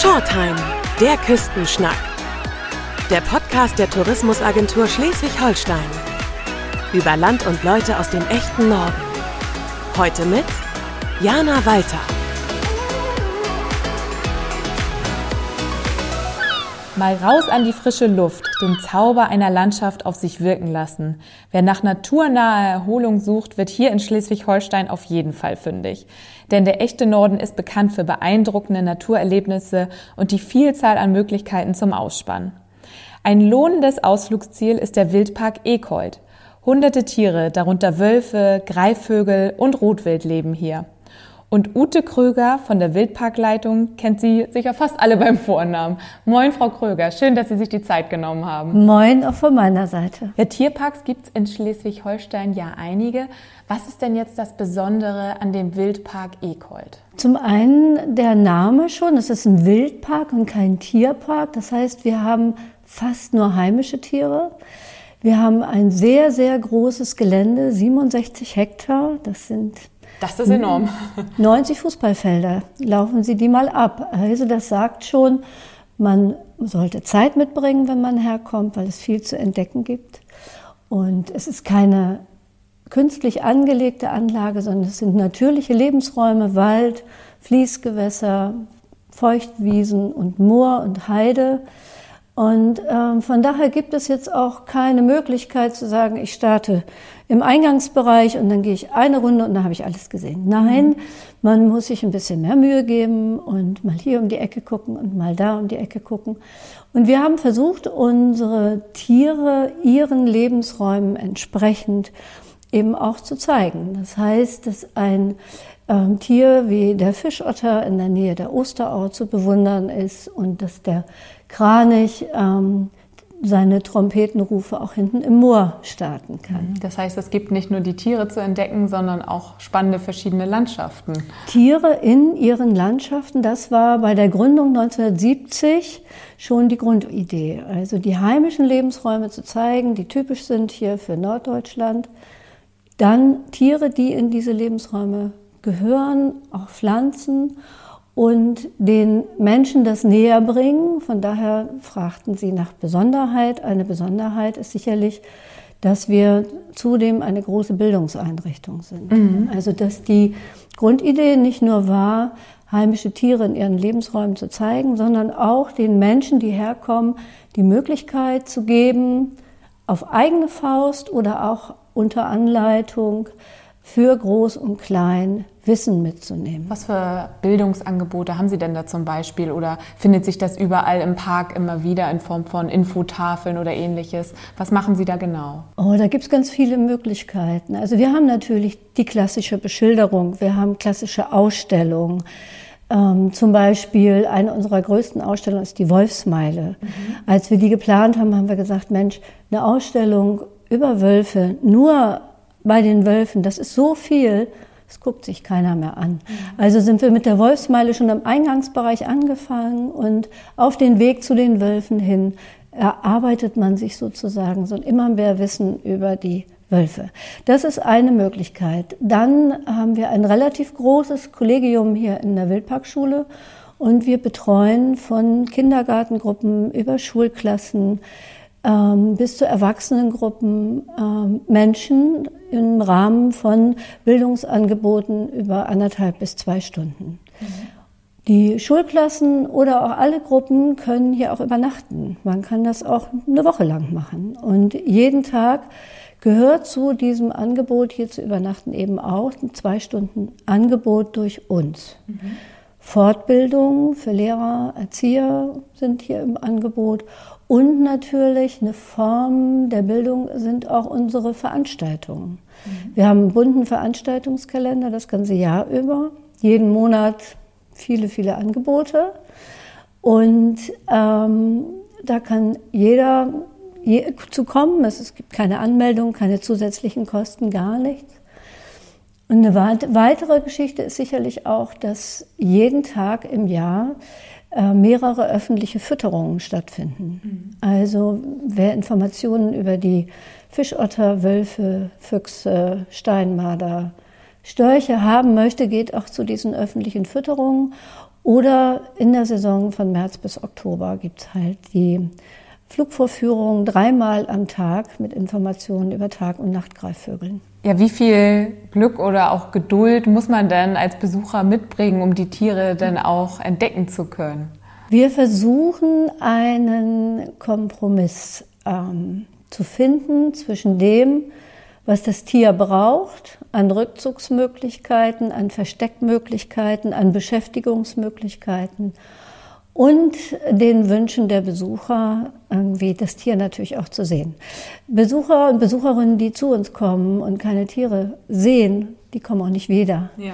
Shortheim, 0.00 0.54
der 1.00 1.16
Küstenschnack. 1.16 1.96
Der 3.10 3.20
Podcast 3.20 3.80
der 3.80 3.90
Tourismusagentur 3.90 4.86
Schleswig-Holstein. 4.86 5.90
Über 6.92 7.16
Land 7.16 7.44
und 7.48 7.64
Leute 7.64 7.98
aus 7.98 8.08
dem 8.08 8.24
echten 8.28 8.68
Norden. 8.68 8.94
Heute 9.96 10.24
mit 10.26 10.44
Jana 11.20 11.66
Walter. 11.66 11.98
Mal 16.94 17.16
raus 17.16 17.48
an 17.48 17.64
die 17.64 17.72
frische 17.72 18.06
Luft, 18.06 18.47
den 18.60 18.78
Zauber 18.80 19.28
einer 19.28 19.50
Landschaft 19.50 20.06
auf 20.06 20.14
sich 20.14 20.40
wirken 20.40 20.66
lassen. 20.66 21.20
Wer 21.50 21.62
nach 21.62 21.82
naturnaher 21.82 22.72
Erholung 22.72 23.20
sucht, 23.20 23.56
wird 23.58 23.70
hier 23.70 23.90
in 23.90 24.00
Schleswig-Holstein 24.00 24.88
auf 24.88 25.04
jeden 25.04 25.32
Fall 25.32 25.56
fündig. 25.56 26.06
Denn 26.50 26.64
der 26.64 26.80
echte 26.82 27.06
Norden 27.06 27.38
ist 27.38 27.56
bekannt 27.56 27.92
für 27.92 28.04
beeindruckende 28.04 28.82
Naturerlebnisse 28.82 29.88
und 30.16 30.32
die 30.32 30.38
Vielzahl 30.38 30.98
an 30.98 31.12
Möglichkeiten 31.12 31.74
zum 31.74 31.92
Ausspannen. 31.92 32.52
Ein 33.22 33.40
lohnendes 33.40 34.02
Ausflugsziel 34.02 34.76
ist 34.76 34.96
der 34.96 35.12
Wildpark 35.12 35.60
Ekold. 35.64 36.20
Hunderte 36.64 37.04
Tiere, 37.04 37.50
darunter 37.50 37.98
Wölfe, 37.98 38.62
Greifvögel 38.66 39.54
und 39.56 39.80
Rotwild 39.80 40.24
leben 40.24 40.54
hier. 40.54 40.84
Und 41.50 41.74
Ute 41.74 42.02
Kröger 42.02 42.58
von 42.58 42.78
der 42.78 42.92
Wildparkleitung 42.92 43.96
kennt 43.96 44.20
Sie 44.20 44.46
sicher 44.50 44.74
fast 44.74 45.00
alle 45.00 45.16
beim 45.16 45.38
Vornamen. 45.38 45.96
Moin, 46.26 46.52
Frau 46.52 46.68
Kröger. 46.68 47.10
Schön, 47.10 47.34
dass 47.34 47.48
Sie 47.48 47.56
sich 47.56 47.70
die 47.70 47.80
Zeit 47.80 48.10
genommen 48.10 48.44
haben. 48.44 48.84
Moin, 48.84 49.24
auch 49.24 49.32
von 49.32 49.54
meiner 49.54 49.86
Seite. 49.86 50.34
Ja, 50.36 50.44
Tierparks 50.44 51.04
gibt's 51.04 51.30
in 51.32 51.46
Schleswig-Holstein 51.46 52.52
ja 52.52 52.74
einige. 52.76 53.28
Was 53.66 53.88
ist 53.88 54.02
denn 54.02 54.14
jetzt 54.14 54.38
das 54.38 54.58
Besondere 54.58 55.40
an 55.40 55.54
dem 55.54 55.74
Wildpark 55.74 56.32
Ekold? 56.42 56.98
Zum 57.16 57.36
einen 57.36 58.14
der 58.14 58.34
Name 58.34 58.90
schon. 58.90 59.16
Es 59.16 59.30
ist 59.30 59.46
ein 59.46 59.64
Wildpark 59.64 60.34
und 60.34 60.44
kein 60.44 60.80
Tierpark. 60.80 61.54
Das 61.54 61.72
heißt, 61.72 62.04
wir 62.04 62.22
haben 62.22 62.56
fast 62.84 63.32
nur 63.32 63.56
heimische 63.56 64.02
Tiere. 64.02 64.50
Wir 65.22 65.38
haben 65.38 65.62
ein 65.62 65.90
sehr, 65.90 66.30
sehr 66.30 66.58
großes 66.58 67.16
Gelände, 67.16 67.72
67 67.72 68.54
Hektar. 68.54 69.12
Das 69.22 69.48
sind 69.48 69.78
das 70.20 70.40
ist 70.40 70.48
enorm. 70.48 70.88
90 71.36 71.80
Fußballfelder, 71.80 72.62
laufen 72.78 73.22
Sie 73.22 73.36
die 73.36 73.48
mal 73.48 73.68
ab. 73.68 74.08
Also 74.12 74.46
das 74.46 74.68
sagt 74.68 75.04
schon, 75.04 75.40
man 75.96 76.34
sollte 76.58 77.02
Zeit 77.02 77.36
mitbringen, 77.36 77.88
wenn 77.88 78.00
man 78.00 78.18
herkommt, 78.18 78.76
weil 78.76 78.86
es 78.88 78.98
viel 78.98 79.22
zu 79.22 79.38
entdecken 79.38 79.84
gibt. 79.84 80.20
Und 80.88 81.30
es 81.30 81.46
ist 81.46 81.64
keine 81.64 82.20
künstlich 82.90 83.44
angelegte 83.44 84.10
Anlage, 84.10 84.62
sondern 84.62 84.88
es 84.88 84.98
sind 84.98 85.14
natürliche 85.14 85.74
Lebensräume, 85.74 86.54
Wald, 86.54 87.04
Fließgewässer, 87.40 88.54
Feuchtwiesen 89.10 90.12
und 90.12 90.38
Moor 90.38 90.82
und 90.82 91.08
Heide. 91.08 91.60
Und 92.34 92.80
ähm, 92.88 93.20
von 93.20 93.42
daher 93.42 93.68
gibt 93.68 93.94
es 93.94 94.08
jetzt 94.08 94.32
auch 94.32 94.64
keine 94.64 95.02
Möglichkeit 95.02 95.74
zu 95.74 95.88
sagen, 95.88 96.16
ich 96.16 96.32
starte 96.32 96.84
im 97.28 97.42
Eingangsbereich 97.42 98.38
und 98.38 98.48
dann 98.48 98.62
gehe 98.62 98.72
ich 98.72 98.92
eine 98.92 99.18
Runde 99.18 99.44
und 99.44 99.54
dann 99.54 99.62
habe 99.62 99.72
ich 99.72 99.84
alles 99.84 100.08
gesehen. 100.08 100.48
Nein, 100.48 100.88
mhm. 100.88 100.96
man 101.42 101.68
muss 101.68 101.88
sich 101.88 102.02
ein 102.02 102.10
bisschen 102.10 102.40
mehr 102.40 102.56
Mühe 102.56 102.84
geben 102.84 103.38
und 103.38 103.84
mal 103.84 103.94
hier 103.94 104.20
um 104.20 104.28
die 104.28 104.38
Ecke 104.38 104.62
gucken 104.62 104.96
und 104.96 105.16
mal 105.16 105.36
da 105.36 105.58
um 105.58 105.68
die 105.68 105.76
Ecke 105.76 106.00
gucken. 106.00 106.36
Und 106.94 107.06
wir 107.06 107.22
haben 107.22 107.36
versucht, 107.36 107.86
unsere 107.86 108.80
Tiere 108.94 109.72
ihren 109.82 110.26
Lebensräumen 110.26 111.16
entsprechend 111.16 112.12
eben 112.72 112.94
auch 112.94 113.20
zu 113.20 113.36
zeigen. 113.36 113.98
Das 114.00 114.16
heißt, 114.16 114.66
dass 114.66 114.96
ein 114.96 115.34
ähm, 115.88 116.18
Tier 116.20 116.64
wie 116.68 116.94
der 116.94 117.12
Fischotter 117.12 117.84
in 117.84 117.98
der 117.98 118.08
Nähe 118.08 118.34
der 118.34 118.52
Osterau 118.52 119.08
zu 119.08 119.26
bewundern 119.26 119.90
ist 119.90 120.28
und 120.28 120.62
dass 120.62 120.82
der 120.82 121.04
Kranich 121.48 122.26
ähm, 122.32 122.90
seine 123.42 123.82
Trompetenrufe 123.82 124.80
auch 124.80 124.94
hinten 124.94 125.20
im 125.20 125.36
Moor 125.36 125.78
starten 125.82 126.42
kann. 126.42 126.70
Mhm. 126.70 126.80
Das 126.80 126.98
heißt, 126.98 127.16
es 127.18 127.30
gibt 127.30 127.50
nicht 127.50 127.70
nur 127.70 127.80
die 127.80 127.94
Tiere 127.94 128.28
zu 128.28 128.40
entdecken, 128.40 128.88
sondern 128.88 129.22
auch 129.22 129.60
spannende 129.60 129.98
verschiedene 129.98 130.44
Landschaften. 130.44 131.12
Tiere 131.46 132.00
in 132.02 132.36
ihren 132.36 132.74
Landschaften, 132.74 133.42
das 133.42 133.70
war 133.70 133.98
bei 133.98 134.14
der 134.14 134.28
Gründung 134.28 134.68
1970 134.76 136.02
schon 136.36 136.68
die 136.68 136.78
Grundidee. 136.78 137.62
Also 137.68 137.98
die 137.98 138.18
heimischen 138.18 138.64
Lebensräume 138.64 139.30
zu 139.30 139.42
zeigen, 139.44 139.94
die 139.94 140.06
typisch 140.06 140.44
sind 140.44 140.72
hier 140.72 140.98
für 140.98 141.16
Norddeutschland. 141.16 142.08
Dann 142.96 143.46
Tiere, 143.52 143.90
die 143.90 144.12
in 144.12 144.30
diese 144.30 144.50
Lebensräume 144.52 145.32
gehören, 145.62 146.34
auch 146.50 146.68
Pflanzen 146.68 147.56
und 148.18 148.68
den 148.78 149.22
Menschen 149.38 149.84
das 149.84 150.02
näher 150.02 150.40
bringen. 150.40 151.00
Von 151.00 151.20
daher 151.20 151.68
fragten 151.80 152.36
sie 152.36 152.50
nach 152.50 152.72
Besonderheit. 152.72 153.62
Eine 153.62 153.84
Besonderheit 153.84 154.56
ist 154.56 154.72
sicherlich, 154.72 155.22
dass 155.80 156.08
wir 156.08 156.44
zudem 156.74 157.22
eine 157.22 157.40
große 157.40 157.74
Bildungseinrichtung 157.74 158.82
sind. 158.82 159.12
Mhm. 159.12 159.50
Also 159.54 159.70
dass 159.70 160.02
die 160.02 160.34
Grundidee 160.76 161.36
nicht 161.36 161.62
nur 161.62 161.86
war, 161.86 162.32
heimische 162.72 163.12
Tiere 163.12 163.44
in 163.44 163.54
ihren 163.54 163.78
Lebensräumen 163.78 164.34
zu 164.34 164.48
zeigen, 164.48 164.96
sondern 164.96 165.30
auch 165.30 165.70
den 165.70 166.00
Menschen, 166.00 166.40
die 166.40 166.50
herkommen, 166.50 167.14
die 167.54 167.62
Möglichkeit 167.62 168.48
zu 168.48 168.64
geben, 168.64 169.36
auf 169.86 170.12
eigene 170.12 170.48
Faust 170.48 171.12
oder 171.12 171.52
auch 171.52 171.76
unter 171.94 172.26
Anleitung 172.26 173.28
für 173.80 174.16
Groß 174.16 174.56
und 174.56 174.78
Klein 174.78 175.44
Wissen 175.68 176.02
mitzunehmen. 176.02 176.66
Was 176.68 176.86
für 176.86 177.28
Bildungsangebote 177.42 178.36
haben 178.36 178.48
Sie 178.48 178.58
denn 178.58 178.74
da 178.74 178.86
zum 178.86 179.04
Beispiel? 179.04 179.52
Oder 179.52 179.78
findet 179.96 180.24
sich 180.24 180.38
das 180.38 180.58
überall 180.58 181.00
im 181.00 181.14
Park 181.14 181.54
immer 181.54 181.84
wieder 181.84 182.10
in 182.10 182.18
Form 182.18 182.44
von 182.44 182.68
Infotafeln 182.68 183.58
oder 183.58 183.72
ähnliches? 183.72 184.34
Was 184.56 184.72
machen 184.72 184.96
Sie 184.96 185.04
da 185.04 185.16
genau? 185.16 185.62
Oh, 185.76 185.94
da 185.96 186.08
gibt 186.08 186.24
es 186.24 186.30
ganz 186.30 186.50
viele 186.50 186.76
Möglichkeiten. 186.76 187.76
Also 187.76 187.98
wir 187.98 188.12
haben 188.12 188.26
natürlich 188.26 188.78
die 188.96 189.04
klassische 189.04 189.58
Beschilderung, 189.58 190.40
wir 190.40 190.56
haben 190.56 190.78
klassische 190.78 191.32
Ausstellungen. 191.32 192.24
Ähm, 192.90 193.32
zum 193.32 193.52
Beispiel 193.52 194.26
eine 194.26 194.54
unserer 194.54 194.80
größten 194.80 195.20
Ausstellungen 195.20 195.62
ist 195.62 195.78
die 195.78 195.90
Wolfsmeile. 195.90 196.76
Mhm. 196.80 196.88
Als 197.26 197.50
wir 197.50 197.58
die 197.58 197.68
geplant 197.68 198.16
haben, 198.16 198.34
haben 198.34 198.48
wir 198.48 198.56
gesagt, 198.56 198.90
Mensch, 198.90 199.20
eine 199.50 199.64
Ausstellung 199.64 200.40
über 200.70 201.00
Wölfe, 201.00 201.56
nur 201.62 202.22
bei 202.64 202.82
den 202.82 203.06
Wölfen, 203.06 203.42
das 203.42 203.58
ist 203.58 203.74
so 203.74 203.94
viel, 203.94 204.48
das 204.88 205.00
guckt 205.00 205.26
sich 205.26 205.44
keiner 205.44 205.76
mehr 205.76 205.98
an. 205.98 206.20
Also 206.56 206.80
sind 206.80 207.02
wir 207.02 207.10
mit 207.10 207.26
der 207.26 207.38
Wolfsmeile 207.38 207.92
schon 207.92 208.08
im 208.08 208.24
Eingangsbereich 208.24 209.06
angefangen 209.06 209.90
und 209.90 210.30
auf 210.56 210.78
den 210.78 210.98
Weg 210.98 211.22
zu 211.22 211.34
den 211.34 211.60
Wölfen 211.60 211.98
hin 211.98 212.34
erarbeitet 212.72 213.56
man 213.56 213.76
sich 213.76 213.98
sozusagen 213.98 214.66
so 214.66 214.76
immer 214.76 215.10
mehr 215.10 215.38
Wissen 215.38 215.80
über 215.82 216.16
die 216.16 216.46
Wölfe. 216.70 217.10
Das 217.44 217.64
ist 217.64 217.78
eine 217.78 218.12
Möglichkeit. 218.12 218.96
Dann 219.00 219.66
haben 219.66 219.96
wir 219.96 220.08
ein 220.10 220.24
relativ 220.24 220.74
großes 220.74 221.32
Kollegium 221.32 221.94
hier 221.94 222.20
in 222.20 222.36
der 222.36 222.48
Wildparkschule 222.48 223.26
und 223.78 224.06
wir 224.06 224.18
betreuen 224.18 224.96
von 224.96 225.46
Kindergartengruppen 225.46 226.70
über 226.72 226.98
Schulklassen 226.98 228.00
ähm, 228.64 229.16
bis 229.16 229.38
zu 229.38 229.46
Erwachsenengruppen 229.46 230.88
ähm, 230.98 231.40
Menschen 231.48 232.28
im 232.50 232.80
Rahmen 232.80 233.32
von 233.32 233.76
Bildungsangeboten 234.04 235.28
über 235.28 235.68
anderthalb 235.68 236.18
bis 236.18 236.36
zwei 236.36 236.60
Stunden. 236.60 237.20
Mhm. 237.40 237.46
Die 238.26 238.58
Schulklassen 238.58 239.46
oder 239.46 239.84
auch 239.84 239.98
alle 239.98 240.20
Gruppen 240.20 240.76
können 240.76 241.14
hier 241.14 241.32
auch 241.32 241.40
übernachten. 241.40 242.18
Man 242.24 242.42
kann 242.42 242.62
das 242.62 242.82
auch 242.82 243.08
eine 243.26 243.42
Woche 243.42 243.64
lang 243.64 243.94
machen. 243.94 244.36
Und 244.36 244.74
jeden 244.74 245.22
Tag 245.22 245.62
gehört 246.20 246.66
zu 246.66 246.92
diesem 246.92 247.32
Angebot 247.32 247.92
hier 247.92 248.10
zu 248.10 248.20
übernachten 248.20 248.74
eben 248.74 248.98
auch 248.98 249.32
ein 249.42 249.54
zwei 249.54 249.80
Stunden 249.80 250.32
Angebot 250.44 251.16
durch 251.16 251.50
uns. 251.50 251.96
Mhm. 252.06 252.36
Fortbildung 252.78 253.94
für 253.94 254.12
Lehrer, 254.12 254.74
Erzieher 254.78 255.54
sind 255.74 256.02
hier 256.02 256.20
im 256.22 256.36
Angebot 256.36 257.04
und 257.48 257.82
natürlich 257.82 258.60
eine 258.60 258.74
Form 258.74 259.70
der 259.70 259.80
Bildung 259.80 260.28
sind 260.34 260.70
auch 260.70 260.84
unsere 260.84 261.32
Veranstaltungen. 261.32 262.38
Mhm. 262.64 262.94
Wir 262.94 263.08
haben 263.08 263.18
einen 263.20 263.32
bunten 263.32 263.66
Veranstaltungskalender 263.66 264.90
das 264.90 265.08
ganze 265.08 265.32
Jahr 265.32 265.66
über. 265.66 266.10
Jeden 266.40 266.70
Monat 266.70 267.22
viele, 267.72 268.08
viele 268.08 268.36
Angebote. 268.36 269.12
Und 270.02 270.58
ähm, 270.92 271.64
da 272.04 272.20
kann 272.20 272.58
jeder 272.70 273.32
je, 273.82 274.12
zu 274.30 274.44
kommen. 274.44 274.84
Es, 274.84 275.00
es 275.00 275.14
gibt 275.14 275.32
keine 275.32 275.58
Anmeldung, 275.58 276.12
keine 276.12 276.40
zusätzlichen 276.40 277.06
Kosten, 277.06 277.48
gar 277.50 277.78
nichts. 277.78 278.12
Und 279.28 279.44
eine 279.44 279.54
weitere 279.54 280.40
Geschichte 280.40 280.82
ist 280.82 280.96
sicherlich 280.96 281.46
auch, 281.46 281.74
dass 281.74 282.26
jeden 282.36 282.82
Tag 282.82 283.30
im 283.30 283.46
Jahr 283.46 283.96
mehrere 284.54 285.28
öffentliche 285.28 285.78
Fütterungen 285.78 286.40
stattfinden. 286.40 287.20
Mhm. 287.22 287.50
Also 287.60 288.20
wer 288.46 288.72
Informationen 288.72 289.52
über 289.52 289.76
die 289.76 290.06
Fischotter, 290.48 291.22
Wölfe, 291.22 291.90
Füchse, 291.98 292.86
Steinmarder, 292.90 293.92
Störche 294.42 295.02
haben 295.02 295.34
möchte, 295.34 295.68
geht 295.68 295.92
auch 295.92 296.06
zu 296.06 296.24
diesen 296.24 296.54
öffentlichen 296.54 297.04
Fütterungen 297.04 297.74
Oder 298.22 298.82
in 298.96 299.14
der 299.14 299.24
Saison 299.24 299.72
von 299.72 299.90
März 299.90 300.18
bis 300.18 300.42
Oktober 300.42 300.98
gibt 300.98 301.20
es 301.20 301.34
halt 301.34 301.58
die 301.72 302.10
Flugvorführung 302.68 303.64
dreimal 303.64 304.28
am 304.28 304.46
Tag 304.48 305.00
mit 305.00 305.14
Informationen 305.14 305.92
über 305.92 306.10
Tag- 306.10 306.38
und 306.38 306.50
Nachtgreifvögeln. 306.50 307.40
Ja, 307.64 307.78
wie 307.78 307.88
viel 307.88 308.56
Glück 308.70 308.98
oder 308.98 309.32
auch 309.32 309.50
Geduld 309.50 310.06
muss 310.06 310.28
man 310.28 310.48
denn 310.48 310.76
als 310.76 310.96
Besucher 310.96 311.42
mitbringen, 311.42 312.02
um 312.02 312.14
die 312.14 312.30
Tiere 312.30 312.76
dann 312.76 312.96
auch 312.96 313.40
entdecken 313.40 313.88
zu 313.88 314.04
können? 314.04 314.52
Wir 314.90 315.10
versuchen 315.10 316.10
einen 316.20 317.38
Kompromiss 317.38 318.44
ähm, 318.64 319.26
zu 319.50 319.64
finden 319.64 320.34
zwischen 320.34 320.78
dem, 320.78 321.24
was 321.84 322.02
das 322.02 322.24
Tier 322.24 322.52
braucht, 322.52 323.38
an 323.50 323.70
Rückzugsmöglichkeiten, 323.70 325.32
an 325.32 325.50
Versteckmöglichkeiten, 325.50 326.92
an 326.92 327.12
Beschäftigungsmöglichkeiten 327.12 328.92
und 329.78 330.16
den 330.50 330.88
Wünschen 330.88 331.28
der 331.28 331.40
Besucher, 331.40 332.32
irgendwie 332.50 332.94
das 332.94 333.14
Tier 333.14 333.36
natürlich 333.36 333.78
auch 333.78 333.88
zu 333.88 334.04
sehen. 334.04 334.34
Besucher 334.88 335.50
und 335.50 335.60
Besucherinnen, 335.60 336.18
die 336.18 336.32
zu 336.32 336.48
uns 336.48 336.72
kommen 336.72 337.22
und 337.22 337.38
keine 337.38 337.64
Tiere 337.64 338.18
sehen, 338.28 338.96
die 339.14 339.20
kommen 339.20 339.40
auch 339.40 339.50
nicht 339.50 339.68
wieder. 339.68 340.10
Ja. 340.16 340.32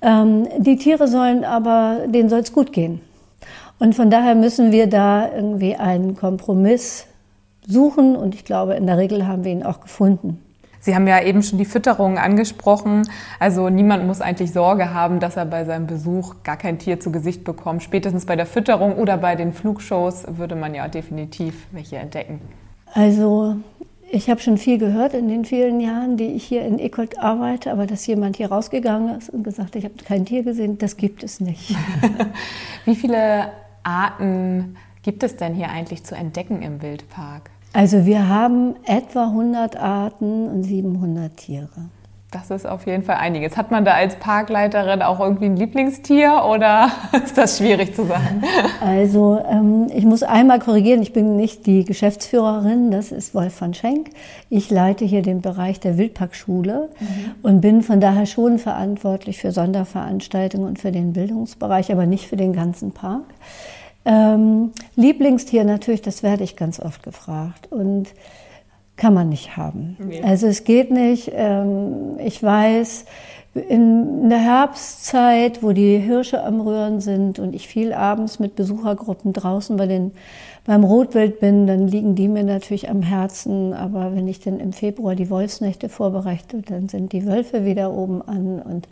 Ähm, 0.00 0.48
die 0.56 0.76
Tiere 0.76 1.06
sollen 1.06 1.44
aber, 1.44 2.06
denen 2.06 2.30
soll 2.30 2.38
es 2.38 2.54
gut 2.54 2.72
gehen. 2.72 3.02
Und 3.78 3.94
von 3.94 4.08
daher 4.08 4.34
müssen 4.34 4.72
wir 4.72 4.86
da 4.86 5.30
irgendwie 5.34 5.74
einen 5.76 6.16
Kompromiss 6.16 7.04
suchen 7.66 8.16
und 8.16 8.34
ich 8.34 8.46
glaube, 8.46 8.72
in 8.72 8.86
der 8.86 8.96
Regel 8.96 9.26
haben 9.26 9.44
wir 9.44 9.52
ihn 9.52 9.64
auch 9.64 9.80
gefunden. 9.82 10.42
Sie 10.80 10.94
haben 10.94 11.06
ja 11.06 11.22
eben 11.22 11.42
schon 11.42 11.58
die 11.58 11.64
Fütterung 11.64 12.18
angesprochen. 12.18 13.08
Also 13.38 13.68
niemand 13.68 14.06
muss 14.06 14.20
eigentlich 14.20 14.52
Sorge 14.52 14.94
haben, 14.94 15.20
dass 15.20 15.36
er 15.36 15.44
bei 15.44 15.64
seinem 15.64 15.86
Besuch 15.86 16.36
gar 16.44 16.56
kein 16.56 16.78
Tier 16.78 17.00
zu 17.00 17.10
Gesicht 17.10 17.44
bekommt. 17.44 17.82
Spätestens 17.82 18.26
bei 18.26 18.36
der 18.36 18.46
Fütterung 18.46 18.96
oder 18.96 19.16
bei 19.18 19.34
den 19.34 19.52
Flugshows 19.52 20.24
würde 20.28 20.54
man 20.54 20.74
ja 20.74 20.88
definitiv 20.88 21.66
welche 21.72 21.96
entdecken. 21.96 22.40
Also 22.94 23.56
ich 24.10 24.30
habe 24.30 24.40
schon 24.40 24.56
viel 24.56 24.78
gehört 24.78 25.12
in 25.12 25.28
den 25.28 25.44
vielen 25.44 25.80
Jahren, 25.80 26.16
die 26.16 26.28
ich 26.28 26.44
hier 26.44 26.64
in 26.64 26.78
Ecot 26.78 27.18
arbeite, 27.18 27.70
aber 27.70 27.86
dass 27.86 28.06
jemand 28.06 28.36
hier 28.36 28.50
rausgegangen 28.50 29.18
ist 29.18 29.28
und 29.28 29.42
gesagt 29.42 29.76
ich 29.76 29.84
habe 29.84 29.94
kein 30.02 30.24
Tier 30.24 30.42
gesehen, 30.42 30.78
das 30.78 30.96
gibt 30.96 31.22
es 31.22 31.40
nicht. 31.40 31.76
Wie 32.86 32.94
viele 32.94 33.50
Arten 33.82 34.76
gibt 35.02 35.22
es 35.22 35.36
denn 35.36 35.54
hier 35.54 35.68
eigentlich 35.68 36.04
zu 36.04 36.14
entdecken 36.14 36.62
im 36.62 36.80
Wildpark? 36.80 37.50
Also 37.72 38.06
wir 38.06 38.28
haben 38.28 38.76
etwa 38.84 39.24
100 39.24 39.76
Arten 39.76 40.48
und 40.48 40.62
700 40.62 41.36
Tiere. 41.36 41.68
Das 42.30 42.50
ist 42.50 42.66
auf 42.66 42.86
jeden 42.86 43.04
Fall 43.04 43.16
einiges. 43.16 43.56
Hat 43.56 43.70
man 43.70 43.86
da 43.86 43.94
als 43.94 44.16
Parkleiterin 44.16 45.00
auch 45.00 45.18
irgendwie 45.18 45.46
ein 45.46 45.56
Lieblingstier 45.56 46.44
oder 46.46 46.90
ist 47.24 47.38
das 47.38 47.56
schwierig 47.56 47.94
zu 47.94 48.04
sagen? 48.04 48.42
Also 48.82 49.40
ähm, 49.50 49.86
ich 49.94 50.04
muss 50.04 50.22
einmal 50.22 50.58
korrigieren, 50.58 51.00
ich 51.00 51.14
bin 51.14 51.36
nicht 51.36 51.64
die 51.64 51.86
Geschäftsführerin, 51.86 52.90
das 52.90 53.12
ist 53.12 53.34
Wolf 53.34 53.58
van 53.58 53.72
Schenk. 53.72 54.10
Ich 54.50 54.70
leite 54.70 55.06
hier 55.06 55.22
den 55.22 55.40
Bereich 55.40 55.80
der 55.80 55.96
Wildparkschule 55.96 56.90
mhm. 57.00 57.06
und 57.42 57.62
bin 57.62 57.80
von 57.80 57.98
daher 57.98 58.26
schon 58.26 58.58
verantwortlich 58.58 59.38
für 59.38 59.50
Sonderveranstaltungen 59.50 60.68
und 60.68 60.78
für 60.78 60.92
den 60.92 61.14
Bildungsbereich, 61.14 61.90
aber 61.92 62.04
nicht 62.04 62.26
für 62.28 62.36
den 62.36 62.52
ganzen 62.52 62.92
Park. 62.92 63.24
Ähm, 64.04 64.72
Lieblingstier 64.96 65.64
natürlich, 65.64 66.02
das 66.02 66.22
werde 66.22 66.44
ich 66.44 66.56
ganz 66.56 66.80
oft 66.80 67.02
gefragt 67.02 67.70
und 67.70 68.08
kann 68.96 69.14
man 69.14 69.28
nicht 69.28 69.56
haben. 69.56 69.96
Nee. 69.98 70.22
Also 70.22 70.46
es 70.46 70.64
geht 70.64 70.90
nicht. 70.90 71.30
Ähm, 71.34 72.18
ich 72.18 72.42
weiß, 72.42 73.04
in 73.54 74.28
der 74.28 74.38
Herbstzeit, 74.38 75.62
wo 75.62 75.72
die 75.72 75.98
Hirsche 75.98 76.42
am 76.44 76.60
Rühren 76.60 77.00
sind 77.00 77.38
und 77.38 77.54
ich 77.54 77.66
viel 77.66 77.92
abends 77.92 78.38
mit 78.38 78.56
Besuchergruppen 78.56 79.32
draußen 79.32 79.76
bei 79.76 79.86
den, 79.86 80.12
beim 80.64 80.84
Rotwild 80.84 81.40
bin, 81.40 81.66
dann 81.66 81.88
liegen 81.88 82.14
die 82.14 82.28
mir 82.28 82.44
natürlich 82.44 82.90
am 82.90 83.02
Herzen. 83.02 83.72
Aber 83.72 84.14
wenn 84.14 84.28
ich 84.28 84.40
dann 84.40 84.60
im 84.60 84.72
Februar 84.72 85.14
die 85.14 85.30
Wolfsnächte 85.30 85.88
vorbereite, 85.88 86.62
dann 86.62 86.88
sind 86.88 87.12
die 87.12 87.26
Wölfe 87.26 87.64
wieder 87.64 87.92
oben 87.92 88.22
an 88.22 88.60
und 88.60 88.86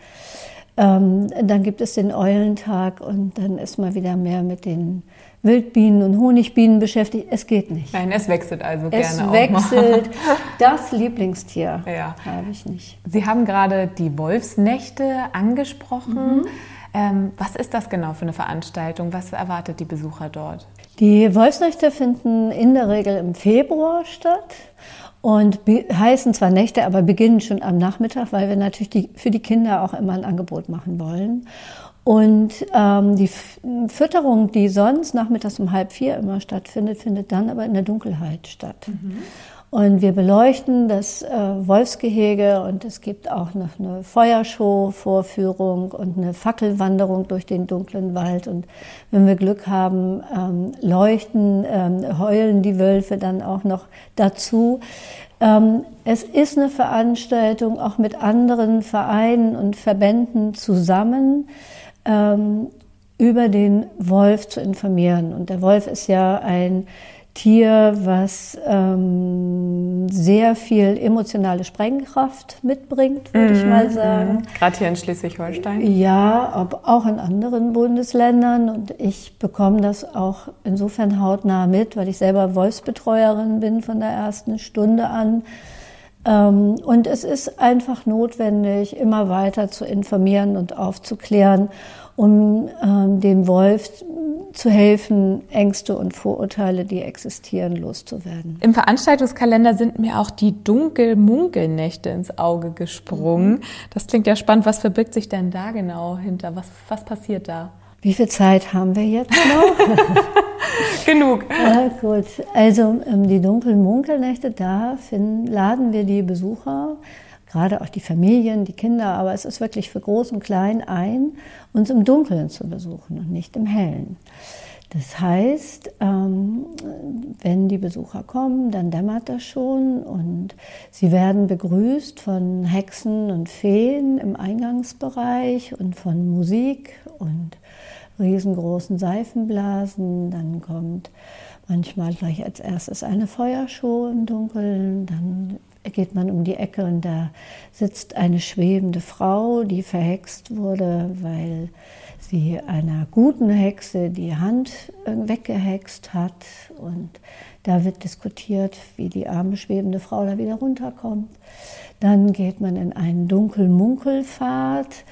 ähm, 0.77 1.29
dann 1.43 1.63
gibt 1.63 1.81
es 1.81 1.95
den 1.95 2.13
Eulentag 2.13 3.01
und 3.01 3.39
dann 3.39 3.59
ist 3.59 3.79
man 3.79 3.95
wieder 3.95 4.17
mehr 4.17 4.43
mit 4.43 4.65
den 4.65 5.03
Wildbienen 5.43 6.03
und 6.03 6.19
Honigbienen 6.19 6.81
beschäftigt. 6.81 7.29
Es 7.31 7.47
geht 7.47 7.71
nicht. 7.71 7.93
Nein, 7.93 8.13
es 8.13 8.29
wechselt 8.29 8.63
also 8.63 8.89
es 8.91 9.17
gerne. 9.17 9.37
Es 9.37 9.73
wechselt. 9.73 10.11
Das 10.59 10.93
Lieblingstier 10.93 11.83
ja. 11.87 12.17
habe 12.25 12.51
ich 12.51 12.67
nicht. 12.67 12.99
Sie 13.07 13.27
haben 13.27 13.45
gerade 13.45 13.87
die 13.87 14.17
Wolfsnächte 14.19 15.25
angesprochen. 15.33 16.15
Mhm. 16.15 16.47
Ähm, 16.95 17.33
was 17.37 17.57
ist 17.57 17.75
das 17.75 17.91
genau 17.91 18.15
für 18.15 18.23
eine 18.23 18.33
Veranstaltung? 18.33 19.13
Was 19.13 19.33
erwartet 19.33 19.81
die 19.81 19.85
Besucher 19.85 20.31
dort? 20.31 20.67
Die 20.99 21.35
Wolfsnächte 21.35 21.91
finden 21.91 22.51
in 22.51 22.73
der 22.75 22.89
Regel 22.89 23.19
im 23.19 23.35
Februar 23.35 24.05
statt 24.07 24.55
und 25.27 25.59
heißen 25.67 26.35
zwar 26.35 26.51
Nächte, 26.51 26.87
aber 26.87 27.03
beginnen 27.03 27.41
schon 27.41 27.61
am 27.61 27.79
Nachmittag, 27.79 28.29
weil 28.31 28.49
wir 28.49 28.55
natürlich 28.55 28.91
die, 28.91 29.11
für 29.17 29.33
die 29.33 29.41
Kinder 29.41 29.83
auch 29.83 29.93
immer 29.93 30.13
ein 30.13 30.25
Angebot 30.25 30.69
machen 30.69 31.01
wollen. 31.01 31.49
Und 32.05 32.65
ähm, 32.73 33.17
die 33.17 33.29
Fütterung, 33.89 34.53
die 34.53 34.69
sonst 34.69 35.15
nachmittags 35.15 35.59
um 35.59 35.73
halb 35.73 35.91
vier 35.91 36.17
immer 36.17 36.41
stattfindet, 36.41 36.99
findet 36.99 37.33
dann 37.33 37.51
aber 37.51 37.65
in 37.65 37.75
der 37.75 37.83
Dunkelheit 37.83 38.47
statt. 38.47 38.87
Mhm. 38.87 39.19
Und 39.77 40.01
wir 40.01 40.13
beleuchten 40.13 40.89
das 40.89 41.21
äh, 41.21 41.29
Wolfsgehege 41.29 42.63
und 42.63 42.83
es 42.87 43.03
gibt 43.03 43.31
auch 43.31 43.53
noch 43.53 43.79
eine 43.79 44.03
Feuershow-Vorführung 44.03 45.93
und 45.93 46.17
eine 46.17 46.33
Fackelwanderung 46.33 47.29
durch 47.29 47.45
den 47.45 47.67
dunklen 47.67 48.15
Wald. 48.15 48.49
Und 48.49 48.65
wenn 49.11 49.27
wir 49.27 49.35
Glück 49.35 49.67
haben, 49.67 50.23
ähm, 50.35 50.73
leuchten, 50.81 51.67
ähm, 51.71 52.19
heulen 52.19 52.63
die 52.63 52.79
Wölfe 52.79 53.19
dann 53.19 53.43
auch 53.43 53.65
noch 53.65 53.85
dazu. 54.15 54.81
Ähm, 55.41 55.85
es 56.07 56.23
ist 56.23 56.57
eine 56.57 56.71
Veranstaltung 56.71 57.79
auch 57.79 57.99
mit 57.99 58.23
anderen 58.23 58.81
Vereinen 58.81 59.57
und 59.57 59.77
Verbänden 59.77 60.55
zusammen 60.55 61.51
ähm, 62.07 62.69
über 63.19 63.51
den 63.51 63.85
Wolf 63.99 64.49
zu 64.49 64.63
informieren. 64.63 65.35
Und 65.35 65.51
der 65.51 65.61
Wolf 65.61 65.87
ist 65.87 66.07
ja 66.07 66.39
ein 66.39 66.87
Tier, 67.37 67.93
was 68.01 68.57
ähm, 68.67 70.09
sehr 70.09 70.57
viel 70.57 70.97
emotionale 70.97 71.65
Sprengkraft 71.65 72.65
mitbringt, 72.65 73.35
würde 73.35 73.53
mm, 73.53 73.57
ich 73.57 73.67
mal 73.67 73.91
sagen. 73.91 74.33
Mm. 74.39 74.55
Gerade 74.59 74.79
hier 74.79 74.89
in 74.89 74.97
Schleswig-Holstein? 74.97 75.99
Ja, 75.99 76.49
aber 76.55 76.81
auch 76.85 77.05
in 77.05 77.19
anderen 77.19 77.75
Bundesländern. 77.75 78.71
Und 78.71 78.95
ich 78.97 79.39
bekomme 79.39 79.83
das 79.83 80.15
auch 80.15 80.49
insofern 80.65 81.21
hautnah 81.21 81.67
mit, 81.67 81.95
weil 81.95 82.09
ich 82.09 82.17
selber 82.17 82.55
Wolfsbetreuerin 82.55 83.61
bin 83.61 83.83
von 83.83 84.01
der 84.01 84.09
ersten 84.09 84.59
Stunde 84.59 85.09
an. 85.09 85.43
Ähm, 86.25 86.77
und 86.87 87.07
es 87.07 87.23
ist 87.23 87.61
einfach 87.61 88.07
notwendig, 88.07 88.97
immer 88.97 89.29
weiter 89.29 89.69
zu 89.69 89.85
informieren 89.85 90.57
und 90.57 90.79
aufzuklären 90.79 91.69
um 92.17 92.71
ähm, 92.83 93.21
dem 93.21 93.47
Wolf 93.47 93.91
zu 94.57 94.71
helfen, 94.71 95.43
Ängste 95.51 95.97
und 95.97 96.15
Vorurteile, 96.15 96.85
die 96.85 97.03
existieren, 97.03 97.77
loszuwerden. 97.77 98.59
Im 98.61 98.75
Veranstaltungskalender 98.75 99.75
sind 99.75 99.99
mir 99.99 100.19
auch 100.19 100.31
die 100.31 100.53
Dunkel-Munkelnächte 100.65 102.11
ins 102.11 102.39
Auge 102.39 102.71
gesprungen. 102.71 103.51
Mhm. 103.51 103.61
Das 103.91 104.07
klingt 104.07 104.27
ja 104.27 104.35
spannend. 104.35 104.67
Was 104.67 104.79
verbirgt 104.79 105.15
sich 105.15 105.29
denn 105.29 105.51
da 105.51 105.73
genau 105.73 106.17
hinter? 106.17 106.57
Was, 106.57 106.67
was 106.89 107.05
passiert 107.05 107.49
da? 107.49 107.73
Wie 108.01 108.15
viel 108.15 108.29
Zeit 108.29 108.73
haben 108.73 108.95
wir 108.95 109.05
jetzt 109.05 109.33
noch? 109.33 111.05
Genug. 111.07 111.45
Ja, 111.51 111.89
gut. 112.01 112.27
Also 112.55 113.01
ähm, 113.07 113.27
die 113.29 113.41
Dunkel-Munkelnächte, 113.41 114.51
da 114.51 114.97
finden, 114.97 115.47
laden 115.47 115.93
wir 115.93 116.05
die 116.05 116.23
Besucher 116.23 116.97
gerade 117.57 117.81
auch 117.81 117.89
die 117.89 118.01
Familien, 118.01 118.67
die 118.67 118.75
Kinder, 118.75 119.07
aber 119.15 119.33
es 119.33 119.47
ist 119.47 119.63
wirklich 119.63 119.89
für 119.89 120.01
Groß 120.01 120.33
und 120.33 120.41
Klein 120.41 120.83
ein, 120.83 121.33
uns 121.73 121.89
im 121.89 122.05
Dunkeln 122.05 122.51
zu 122.51 122.69
besuchen 122.69 123.19
und 123.19 123.33
nicht 123.33 123.57
im 123.57 123.65
Hellen. 123.65 124.19
Das 124.91 125.19
heißt, 125.19 125.91
ähm, 126.01 126.67
wenn 127.41 127.69
die 127.69 127.79
Besucher 127.79 128.23
kommen, 128.23 128.71
dann 128.71 128.91
dämmert 128.91 129.31
das 129.31 129.43
schon 129.43 130.03
und 130.03 130.55
sie 130.91 131.11
werden 131.11 131.47
begrüßt 131.47 132.21
von 132.21 132.65
Hexen 132.65 133.31
und 133.31 133.49
Feen 133.49 134.19
im 134.19 134.37
Eingangsbereich 134.37 135.81
und 135.81 135.97
von 135.97 136.29
Musik 136.29 136.93
und 137.19 137.53
riesengroßen 138.19 138.99
Seifenblasen. 138.99 140.31
Dann 140.31 140.61
kommt 140.61 141.11
manchmal 141.69 142.13
gleich 142.13 142.45
als 142.45 142.61
erstes 142.61 143.03
eine 143.03 143.27
Feuershow 143.27 144.09
im 144.09 144.27
Dunkeln, 144.27 145.07
dann 145.07 145.59
geht 145.91 146.15
man 146.15 146.31
um 146.31 146.45
die 146.45 146.55
Ecke 146.55 146.85
und 146.85 147.05
da 147.05 147.31
sitzt 147.73 148.17
eine 148.17 148.41
schwebende 148.41 149.01
Frau, 149.01 149.65
die 149.65 149.83
verhext 149.83 150.57
wurde, 150.57 151.11
weil 151.21 151.71
sie 152.29 152.61
einer 152.67 153.07
guten 153.11 153.51
Hexe 153.51 154.11
die 154.11 154.37
Hand 154.37 154.71
äh, 155.05 155.13
weggehext 155.15 156.15
hat. 156.15 156.47
Und 156.79 157.11
da 157.63 157.85
wird 157.85 158.05
diskutiert, 158.05 158.77
wie 158.97 159.09
die 159.09 159.29
arme 159.29 159.57
schwebende 159.57 160.01
Frau 160.01 160.25
da 160.25 160.39
wieder 160.39 160.55
runterkommt. 160.55 161.31
Dann 162.01 162.33
geht 162.33 162.61
man 162.61 162.77
in 162.77 162.93
einen 162.93 163.29
Dunkelmunkelpfad. 163.29 165.05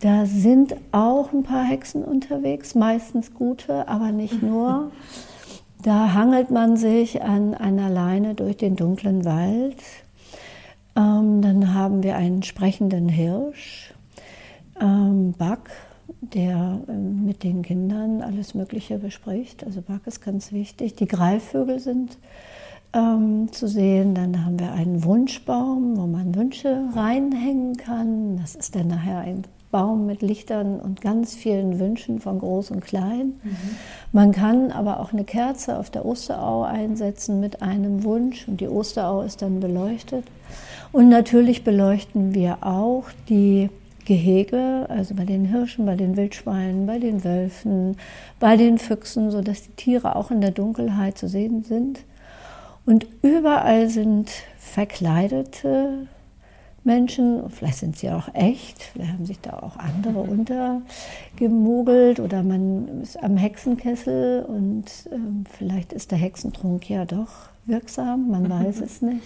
Da 0.00 0.26
sind 0.26 0.76
auch 0.92 1.32
ein 1.32 1.42
paar 1.42 1.64
Hexen 1.64 2.04
unterwegs, 2.04 2.74
meistens 2.74 3.32
gute, 3.32 3.88
aber 3.88 4.12
nicht 4.12 4.42
nur. 4.42 4.90
Da 5.82 6.14
hangelt 6.14 6.50
man 6.50 6.76
sich 6.76 7.22
an 7.22 7.54
einer 7.54 7.88
Leine 7.88 8.34
durch 8.34 8.56
den 8.56 8.74
dunklen 8.74 9.24
Wald. 9.24 9.76
Ähm, 10.96 11.42
dann 11.42 11.74
haben 11.74 12.02
wir 12.02 12.16
einen 12.16 12.42
sprechenden 12.42 13.08
Hirsch, 13.08 13.92
ähm, 14.80 15.32
Buck, 15.32 15.70
der 16.20 16.80
äh, 16.88 16.92
mit 16.92 17.42
den 17.42 17.62
Kindern 17.62 18.22
alles 18.22 18.54
Mögliche 18.54 18.98
bespricht. 18.98 19.64
Also 19.64 19.82
Buck 19.82 20.06
ist 20.06 20.22
ganz 20.22 20.52
wichtig. 20.52 20.94
Die 20.94 21.06
Greifvögel 21.06 21.80
sind 21.80 22.16
ähm, 22.94 23.52
zu 23.52 23.68
sehen. 23.68 24.14
Dann 24.14 24.44
haben 24.44 24.58
wir 24.58 24.72
einen 24.72 25.04
Wunschbaum, 25.04 25.96
wo 25.96 26.06
man 26.06 26.34
Wünsche 26.34 26.84
reinhängen 26.94 27.76
kann. 27.76 28.38
Das 28.38 28.54
ist 28.54 28.74
dann 28.74 28.88
nachher 28.88 29.18
ein 29.18 29.44
Baum 29.70 30.06
mit 30.06 30.22
Lichtern 30.22 30.80
und 30.80 31.00
ganz 31.00 31.34
vielen 31.34 31.78
Wünschen 31.78 32.20
von 32.20 32.38
groß 32.38 32.70
und 32.70 32.80
klein. 32.80 33.34
Mhm. 33.42 33.56
Man 34.12 34.32
kann 34.32 34.70
aber 34.72 35.00
auch 35.00 35.12
eine 35.12 35.24
Kerze 35.24 35.78
auf 35.78 35.90
der 35.90 36.04
Osterau 36.04 36.62
einsetzen 36.62 37.40
mit 37.40 37.62
einem 37.62 38.04
Wunsch 38.04 38.46
und 38.48 38.60
die 38.60 38.68
Osterau 38.68 39.22
ist 39.22 39.42
dann 39.42 39.60
beleuchtet. 39.60 40.24
Und 40.92 41.08
natürlich 41.08 41.64
beleuchten 41.64 42.34
wir 42.34 42.58
auch 42.62 43.04
die 43.28 43.68
Gehege, 44.06 44.86
also 44.88 45.14
bei 45.14 45.24
den 45.24 45.44
Hirschen, 45.44 45.84
bei 45.84 45.96
den 45.96 46.16
Wildschweinen, 46.16 46.86
bei 46.86 46.98
den 46.98 47.24
Wölfen, 47.24 47.96
bei 48.38 48.56
den 48.56 48.78
Füchsen, 48.78 49.30
sodass 49.30 49.62
die 49.62 49.72
Tiere 49.72 50.16
auch 50.16 50.30
in 50.30 50.40
der 50.40 50.52
Dunkelheit 50.52 51.18
zu 51.18 51.28
sehen 51.28 51.64
sind. 51.64 52.00
Und 52.86 53.06
überall 53.22 53.88
sind 53.88 54.30
verkleidete 54.58 56.06
Menschen, 56.86 57.50
vielleicht 57.50 57.78
sind 57.78 57.96
sie 57.96 58.10
auch 58.10 58.28
echt, 58.32 58.82
vielleicht 58.82 59.12
haben 59.12 59.26
sich 59.26 59.40
da 59.40 59.58
auch 59.58 59.76
andere 59.76 60.24
mhm. 60.24 60.46
untergemogelt 61.38 62.20
oder 62.20 62.42
man 62.42 63.02
ist 63.02 63.22
am 63.22 63.36
Hexenkessel 63.36 64.44
und 64.44 64.84
äh, 65.10 65.18
vielleicht 65.58 65.92
ist 65.92 66.12
der 66.12 66.18
Hexentrunk 66.18 66.88
ja 66.88 67.04
doch 67.04 67.50
wirksam, 67.66 68.30
man 68.30 68.48
weiß 68.64 68.80
es 68.80 69.02
nicht. 69.02 69.22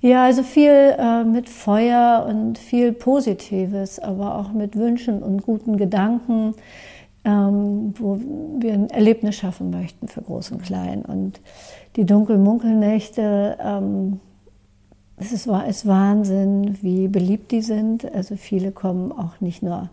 Ja, 0.00 0.24
also 0.24 0.42
viel 0.42 0.94
äh, 0.96 1.24
mit 1.24 1.48
Feuer 1.48 2.26
und 2.28 2.56
viel 2.56 2.92
Positives, 2.92 3.98
aber 3.98 4.36
auch 4.36 4.52
mit 4.52 4.76
Wünschen 4.76 5.22
und 5.22 5.42
guten 5.42 5.76
Gedanken, 5.76 6.54
ähm, 7.24 7.94
wo 7.98 8.20
wir 8.60 8.74
ein 8.74 8.90
Erlebnis 8.90 9.34
schaffen 9.34 9.70
möchten 9.70 10.06
für 10.06 10.22
Groß 10.22 10.52
und 10.52 10.62
Klein. 10.62 11.02
Und 11.02 11.40
die 11.96 12.04
Dunkelmunkelnächte, 12.06 13.58
ähm, 13.60 14.20
es 15.20 15.32
ist, 15.32 15.46
ist 15.46 15.86
Wahnsinn, 15.86 16.78
wie 16.82 17.08
beliebt 17.08 17.50
die 17.50 17.62
sind. 17.62 18.12
Also 18.14 18.36
viele 18.36 18.72
kommen 18.72 19.12
auch 19.12 19.40
nicht 19.40 19.62
nur 19.62 19.88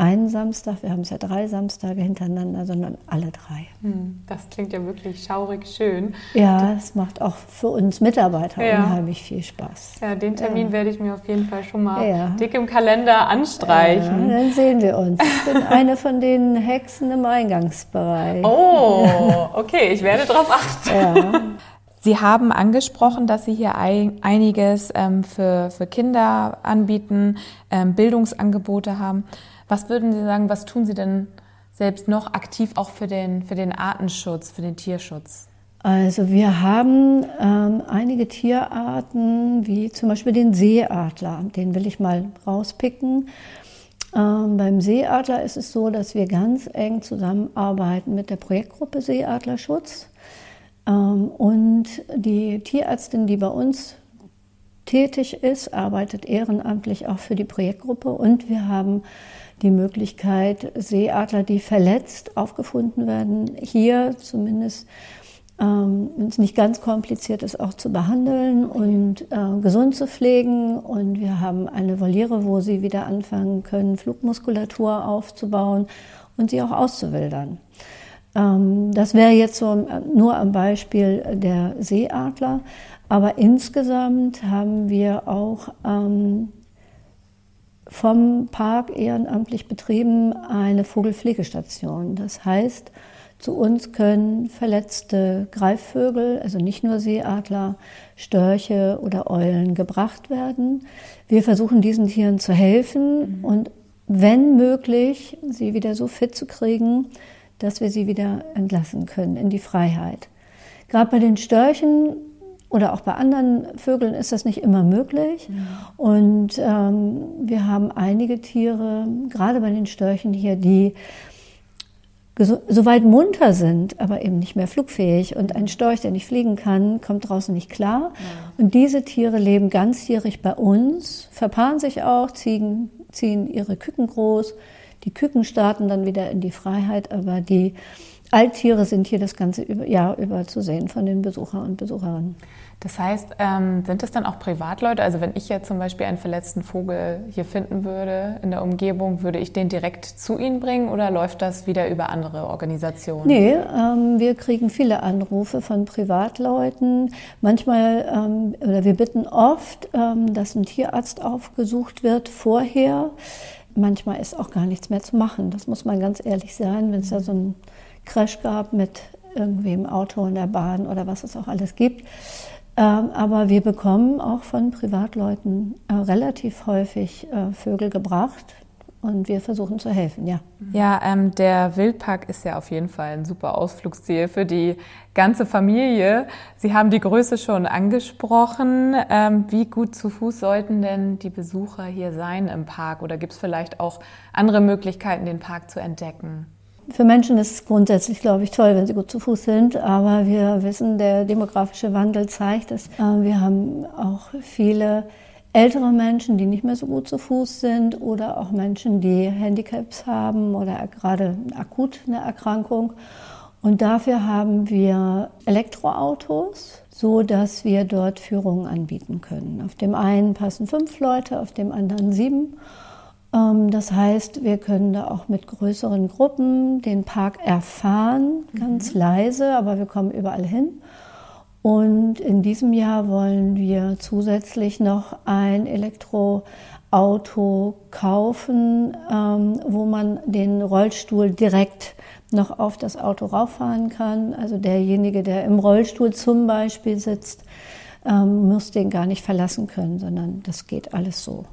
einen 0.00 0.30
Samstag, 0.30 0.82
wir 0.82 0.90
haben 0.90 1.02
es 1.02 1.10
ja 1.10 1.18
drei 1.18 1.46
Samstage 1.46 2.00
hintereinander, 2.00 2.64
sondern 2.64 2.96
alle 3.06 3.30
drei. 3.32 3.66
Hm, 3.82 4.22
das 4.26 4.48
klingt 4.50 4.72
ja 4.72 4.82
wirklich 4.86 5.22
schaurig 5.22 5.66
schön. 5.66 6.14
Ja, 6.32 6.72
es 6.72 6.94
macht 6.94 7.20
auch 7.20 7.36
für 7.36 7.68
uns 7.68 8.00
Mitarbeiter 8.00 8.64
ja. 8.64 8.84
unheimlich 8.84 9.22
viel 9.22 9.42
Spaß. 9.42 9.96
Ja, 10.00 10.14
den 10.14 10.36
Termin 10.36 10.68
ja. 10.68 10.72
werde 10.72 10.90
ich 10.90 10.98
mir 10.98 11.12
auf 11.12 11.28
jeden 11.28 11.44
Fall 11.44 11.64
schon 11.64 11.82
mal 11.82 12.08
ja. 12.08 12.28
dick 12.40 12.54
im 12.54 12.64
Kalender 12.64 13.28
anstreichen. 13.28 14.30
dann 14.30 14.52
sehen 14.52 14.80
wir 14.80 14.96
uns. 14.96 15.20
Ich 15.22 15.52
bin 15.52 15.62
eine 15.68 15.98
von 15.98 16.18
den 16.20 16.56
Hexen 16.56 17.10
im 17.10 17.26
Eingangsbereich. 17.26 18.42
Oh, 18.42 19.50
okay, 19.52 19.92
ich 19.92 20.02
werde 20.02 20.24
darauf 20.24 20.50
achten. 20.50 21.58
Sie 22.02 22.16
haben 22.16 22.50
angesprochen, 22.50 23.26
dass 23.26 23.44
Sie 23.44 23.54
hier 23.54 23.76
einiges 23.76 24.90
ähm, 24.94 25.22
für, 25.22 25.70
für 25.70 25.86
Kinder 25.86 26.58
anbieten, 26.62 27.36
ähm, 27.70 27.94
Bildungsangebote 27.94 28.98
haben. 28.98 29.24
Was 29.68 29.90
würden 29.90 30.12
Sie 30.12 30.24
sagen, 30.24 30.48
was 30.48 30.64
tun 30.64 30.86
Sie 30.86 30.94
denn 30.94 31.28
selbst 31.72 32.08
noch 32.08 32.32
aktiv 32.32 32.72
auch 32.76 32.90
für 32.90 33.06
den, 33.06 33.42
für 33.42 33.54
den 33.54 33.72
Artenschutz, 33.72 34.50
für 34.50 34.62
den 34.62 34.76
Tierschutz? 34.76 35.48
Also 35.82 36.28
wir 36.28 36.60
haben 36.60 37.24
ähm, 37.38 37.82
einige 37.88 38.28
Tierarten, 38.28 39.66
wie 39.66 39.90
zum 39.90 40.10
Beispiel 40.10 40.32
den 40.32 40.52
Seeadler, 40.52 41.42
den 41.56 41.74
will 41.74 41.86
ich 41.86 42.00
mal 42.00 42.26
rauspicken. 42.46 43.28
Ähm, 44.14 44.56
beim 44.58 44.82
Seeadler 44.82 45.42
ist 45.42 45.56
es 45.56 45.72
so, 45.72 45.88
dass 45.88 46.14
wir 46.14 46.26
ganz 46.26 46.68
eng 46.70 47.00
zusammenarbeiten 47.00 48.14
mit 48.14 48.28
der 48.28 48.36
Projektgruppe 48.36 49.00
Seeadlerschutz. 49.00 50.09
Ähm, 50.86 51.28
und 51.28 51.86
die 52.14 52.60
Tierärztin, 52.60 53.26
die 53.26 53.36
bei 53.36 53.48
uns 53.48 53.96
tätig 54.86 55.42
ist, 55.42 55.72
arbeitet 55.72 56.24
ehrenamtlich 56.26 57.06
auch 57.06 57.18
für 57.18 57.36
die 57.36 57.44
Projektgruppe. 57.44 58.10
Und 58.10 58.48
wir 58.48 58.66
haben 58.66 59.02
die 59.62 59.70
Möglichkeit, 59.70 60.72
Seeadler, 60.74 61.42
die 61.42 61.60
verletzt 61.60 62.36
aufgefunden 62.36 63.06
werden, 63.06 63.52
hier 63.60 64.16
zumindest, 64.16 64.88
ähm, 65.60 66.10
wenn 66.16 66.28
es 66.28 66.38
nicht 66.38 66.56
ganz 66.56 66.80
kompliziert 66.80 67.42
ist, 67.42 67.60
auch 67.60 67.74
zu 67.74 67.92
behandeln 67.92 68.64
und 68.64 69.30
äh, 69.30 69.60
gesund 69.60 69.94
zu 69.94 70.06
pflegen. 70.06 70.78
Und 70.78 71.20
wir 71.20 71.40
haben 71.40 71.68
eine 71.68 72.00
Voliere, 72.00 72.44
wo 72.44 72.60
sie 72.60 72.82
wieder 72.82 73.06
anfangen 73.06 73.62
können, 73.62 73.96
Flugmuskulatur 73.96 75.06
aufzubauen 75.06 75.86
und 76.36 76.50
sie 76.50 76.62
auch 76.62 76.72
auszuwildern. 76.72 77.58
Ähm, 78.34 78.92
das 78.92 79.14
wäre 79.14 79.30
jetzt 79.30 79.56
so 79.56 79.86
nur 80.14 80.36
am 80.36 80.52
Beispiel 80.52 81.24
der 81.34 81.74
Seeadler. 81.78 82.60
Aber 83.08 83.38
insgesamt 83.38 84.44
haben 84.44 84.88
wir 84.88 85.26
auch 85.26 85.68
ähm, 85.84 86.50
vom 87.88 88.48
Park 88.52 88.96
ehrenamtlich 88.96 89.66
betrieben 89.66 90.32
eine 90.32 90.84
Vogelpflegestation. 90.84 92.14
Das 92.14 92.44
heißt, 92.44 92.92
zu 93.40 93.56
uns 93.56 93.92
können 93.92 94.48
verletzte 94.48 95.48
Greifvögel, 95.50 96.40
also 96.40 96.58
nicht 96.58 96.84
nur 96.84 97.00
Seeadler, 97.00 97.76
Störche 98.14 99.00
oder 99.02 99.30
Eulen 99.30 99.74
gebracht 99.74 100.30
werden. 100.30 100.86
Wir 101.26 101.42
versuchen 101.42 101.80
diesen 101.80 102.06
Tieren 102.06 102.38
zu 102.38 102.52
helfen 102.52 103.38
mhm. 103.38 103.44
und 103.44 103.70
wenn 104.06 104.56
möglich, 104.56 105.38
sie 105.48 105.72
wieder 105.72 105.94
so 105.94 106.06
fit 106.06 106.34
zu 106.34 106.44
kriegen, 106.44 107.06
dass 107.60 107.80
wir 107.80 107.90
sie 107.90 108.06
wieder 108.06 108.44
entlassen 108.54 109.06
können 109.06 109.36
in 109.36 109.48
die 109.48 109.58
Freiheit. 109.58 110.28
Gerade 110.88 111.10
bei 111.10 111.20
den 111.20 111.36
Störchen 111.36 112.16
oder 112.68 112.92
auch 112.92 113.00
bei 113.00 113.14
anderen 113.14 113.78
Vögeln 113.78 114.14
ist 114.14 114.32
das 114.32 114.44
nicht 114.44 114.58
immer 114.58 114.82
möglich. 114.82 115.48
Mhm. 115.48 115.66
Und 115.96 116.58
ähm, 116.58 117.22
wir 117.42 117.66
haben 117.66 117.90
einige 117.92 118.40
Tiere, 118.40 119.06
gerade 119.28 119.60
bei 119.60 119.70
den 119.70 119.86
Störchen 119.86 120.32
hier, 120.32 120.56
die 120.56 120.94
so 122.46 122.86
weit 122.86 123.04
munter 123.04 123.52
sind, 123.52 124.00
aber 124.00 124.22
eben 124.22 124.38
nicht 124.38 124.56
mehr 124.56 124.66
flugfähig. 124.66 125.36
Und 125.36 125.56
ein 125.56 125.68
Storch, 125.68 126.00
der 126.00 126.10
nicht 126.10 126.26
fliegen 126.26 126.56
kann, 126.56 127.00
kommt 127.00 127.28
draußen 127.28 127.52
nicht 127.52 127.68
klar. 127.68 128.12
Ja. 128.14 128.52
Und 128.56 128.74
diese 128.74 129.02
Tiere 129.04 129.38
leben 129.38 129.68
ganzjährig 129.68 130.40
bei 130.40 130.54
uns, 130.54 131.28
verpaaren 131.32 131.78
sich 131.78 132.02
auch, 132.02 132.30
ziehen, 132.30 132.90
ziehen 133.12 133.46
ihre 133.46 133.76
Küken 133.76 134.06
groß. 134.06 134.54
Die 135.04 135.14
Küken 135.14 135.44
starten 135.44 135.88
dann 135.88 136.04
wieder 136.06 136.30
in 136.30 136.40
die 136.40 136.50
Freiheit, 136.50 137.12
aber 137.12 137.40
die 137.40 137.74
Alttiere 138.32 138.84
sind 138.84 139.08
hier 139.08 139.18
das 139.18 139.34
ganze 139.34 139.70
Jahr 139.86 140.16
über 140.18 140.46
zu 140.46 140.60
sehen 140.60 140.88
von 140.88 141.04
den 141.04 141.20
Besuchern 141.20 141.62
und 141.62 141.76
Besucherinnen. 141.76 142.36
Das 142.78 142.98
heißt, 142.98 143.36
ähm, 143.38 143.84
sind 143.84 144.02
es 144.02 144.10
dann 144.10 144.24
auch 144.24 144.38
Privatleute? 144.38 145.02
Also 145.02 145.20
wenn 145.20 145.32
ich 145.34 145.50
jetzt 145.50 145.66
zum 145.66 145.78
Beispiel 145.78 146.06
einen 146.06 146.16
verletzten 146.16 146.62
Vogel 146.62 147.24
hier 147.30 147.44
finden 147.44 147.84
würde 147.84 148.36
in 148.42 148.52
der 148.52 148.62
Umgebung, 148.62 149.22
würde 149.22 149.38
ich 149.38 149.52
den 149.52 149.68
direkt 149.68 150.06
zu 150.06 150.38
Ihnen 150.38 150.60
bringen 150.60 150.88
oder 150.88 151.10
läuft 151.10 151.42
das 151.42 151.66
wieder 151.66 151.88
über 151.90 152.08
andere 152.08 152.46
Organisationen? 152.46 153.26
Nee, 153.26 153.52
ähm, 153.52 154.18
wir 154.18 154.34
kriegen 154.34 154.70
viele 154.70 155.02
Anrufe 155.02 155.60
von 155.60 155.84
Privatleuten. 155.84 157.12
Manchmal, 157.42 158.08
ähm, 158.10 158.54
oder 158.60 158.84
wir 158.84 158.94
bitten 158.94 159.26
oft, 159.26 159.90
ähm, 159.92 160.32
dass 160.32 160.54
ein 160.54 160.62
Tierarzt 160.62 161.22
aufgesucht 161.22 162.02
wird 162.02 162.30
vorher. 162.30 163.10
Manchmal 163.74 164.20
ist 164.20 164.38
auch 164.38 164.50
gar 164.50 164.66
nichts 164.66 164.90
mehr 164.90 165.02
zu 165.02 165.16
machen. 165.16 165.50
Das 165.50 165.66
muss 165.66 165.84
man 165.84 166.00
ganz 166.00 166.24
ehrlich 166.24 166.54
sein, 166.54 166.92
wenn 166.92 167.00
es 167.00 167.10
da 167.10 167.20
so 167.20 167.32
einen 167.32 167.54
Crash 168.04 168.40
gab 168.42 168.72
mit 168.72 169.00
irgendwie 169.34 169.72
im 169.72 169.86
Auto, 169.86 170.26
in 170.26 170.34
der 170.34 170.46
Bahn 170.46 170.86
oder 170.86 171.06
was 171.06 171.24
es 171.24 171.36
auch 171.36 171.48
alles 171.48 171.76
gibt. 171.76 172.04
Ähm, 172.76 173.10
aber 173.12 173.48
wir 173.48 173.60
bekommen 173.60 174.20
auch 174.20 174.42
von 174.42 174.70
Privatleuten 174.70 175.74
äh, 175.88 175.94
relativ 175.94 176.66
häufig 176.66 177.28
äh, 177.32 177.52
Vögel 177.52 177.90
gebracht 177.90 178.54
und 179.02 179.28
wir 179.28 179.40
versuchen 179.40 179.78
zu 179.78 179.90
helfen, 179.90 180.26
ja. 180.26 180.40
Ja, 180.72 181.00
ähm, 181.02 181.34
der 181.34 181.76
Wildpark 181.76 182.28
ist 182.28 182.44
ja 182.44 182.58
auf 182.58 182.70
jeden 182.70 182.88
Fall 182.88 183.12
ein 183.12 183.24
super 183.24 183.56
Ausflugsziel 183.56 184.28
für 184.28 184.44
die 184.44 184.76
ganze 185.14 185.46
Familie. 185.46 186.26
Sie 186.56 186.74
haben 186.74 186.90
die 186.90 187.00
Größe 187.00 187.38
schon 187.38 187.64
angesprochen. 187.64 188.94
Ähm, 189.08 189.46
wie 189.48 189.64
gut 189.64 189.94
zu 189.94 190.10
Fuß 190.10 190.40
sollten 190.40 190.82
denn 190.82 191.18
die 191.18 191.30
Besucher 191.30 191.84
hier 191.84 192.12
sein 192.12 192.48
im 192.48 192.66
Park? 192.66 193.02
Oder 193.02 193.16
gibt 193.16 193.32
es 193.32 193.38
vielleicht 193.38 193.80
auch 193.80 194.00
andere 194.34 194.60
Möglichkeiten, 194.60 195.24
den 195.24 195.38
Park 195.38 195.70
zu 195.70 195.80
entdecken? 195.80 196.46
Für 196.90 197.04
Menschen 197.04 197.38
ist 197.38 197.52
es 197.52 197.64
grundsätzlich, 197.64 198.20
glaube 198.20 198.42
ich, 198.42 198.50
toll, 198.50 198.74
wenn 198.74 198.86
sie 198.86 198.94
gut 198.94 199.10
zu 199.10 199.18
Fuß 199.18 199.44
sind. 199.44 199.76
Aber 199.76 200.26
wir 200.26 200.62
wissen, 200.62 200.98
der 200.98 201.24
demografische 201.24 201.94
Wandel 201.94 202.28
zeigt 202.28 202.70
es. 202.70 202.88
Äh, 202.98 203.22
wir 203.22 203.40
haben 203.40 203.86
auch 203.86 204.28
viele 204.42 205.04
ältere 205.52 205.90
Menschen, 205.92 206.38
die 206.38 206.46
nicht 206.46 206.64
mehr 206.64 206.76
so 206.76 206.86
gut 206.86 207.08
zu 207.08 207.18
Fuß 207.18 207.60
sind 207.60 208.00
oder 208.00 208.38
auch 208.38 208.52
Menschen, 208.52 209.00
die 209.00 209.28
Handicaps 209.28 210.06
haben 210.06 210.54
oder 210.54 210.86
gerade 210.86 211.36
akut 211.56 212.00
eine 212.06 212.18
Erkrankung. 212.18 212.92
Und 213.62 213.82
dafür 213.82 214.26
haben 214.26 214.70
wir 214.70 215.30
Elektroautos, 215.44 216.82
so 216.90 217.22
dass 217.22 217.64
wir 217.64 217.84
dort 217.84 218.18
Führungen 218.20 218.66
anbieten 218.66 219.20
können. 219.20 219.62
Auf 219.64 219.74
dem 219.74 219.94
einen 219.94 220.34
passen 220.34 220.66
fünf 220.66 220.98
Leute, 220.98 221.40
auf 221.40 221.52
dem 221.52 221.72
anderen 221.72 222.12
sieben. 222.12 222.56
Ähm, 223.34 223.70
das 223.70 223.92
heißt, 223.92 224.44
wir 224.44 224.56
können 224.56 224.92
da 224.92 225.08
auch 225.08 225.28
mit 225.28 225.46
größeren 225.46 226.08
Gruppen 226.08 226.80
den 226.80 227.04
Park 227.04 227.38
erfahren, 227.44 228.44
ganz 228.58 228.94
mhm. 228.94 229.00
leise, 229.00 229.56
aber 229.56 229.78
wir 229.78 229.86
kommen 229.86 230.10
überall 230.10 230.44
hin. 230.44 230.80
Und 231.62 232.20
in 232.20 232.42
diesem 232.42 232.72
Jahr 232.72 233.08
wollen 233.08 233.56
wir 233.56 233.96
zusätzlich 233.98 234.80
noch 234.80 235.18
ein 235.26 235.66
Elektroauto 235.66 237.74
kaufen, 237.90 238.96
ähm, 239.10 239.60
wo 239.68 239.84
man 239.84 240.20
den 240.24 240.62
Rollstuhl 240.62 241.30
direkt 241.30 241.94
noch 242.32 242.58
auf 242.58 242.78
das 242.78 242.96
Auto 242.96 243.26
rauffahren 243.26 243.90
kann. 243.90 244.32
Also 244.32 244.56
derjenige, 244.56 245.22
der 245.22 245.44
im 245.44 245.58
Rollstuhl 245.58 246.14
zum 246.14 246.46
Beispiel 246.46 246.98
sitzt, 246.98 247.44
ähm, 248.06 248.48
muss 248.48 248.70
den 248.70 248.88
gar 248.88 249.04
nicht 249.04 249.22
verlassen 249.22 249.66
können, 249.66 249.98
sondern 249.98 250.42
das 250.44 250.66
geht 250.66 250.94
alles 250.94 251.22
so. 251.22 251.44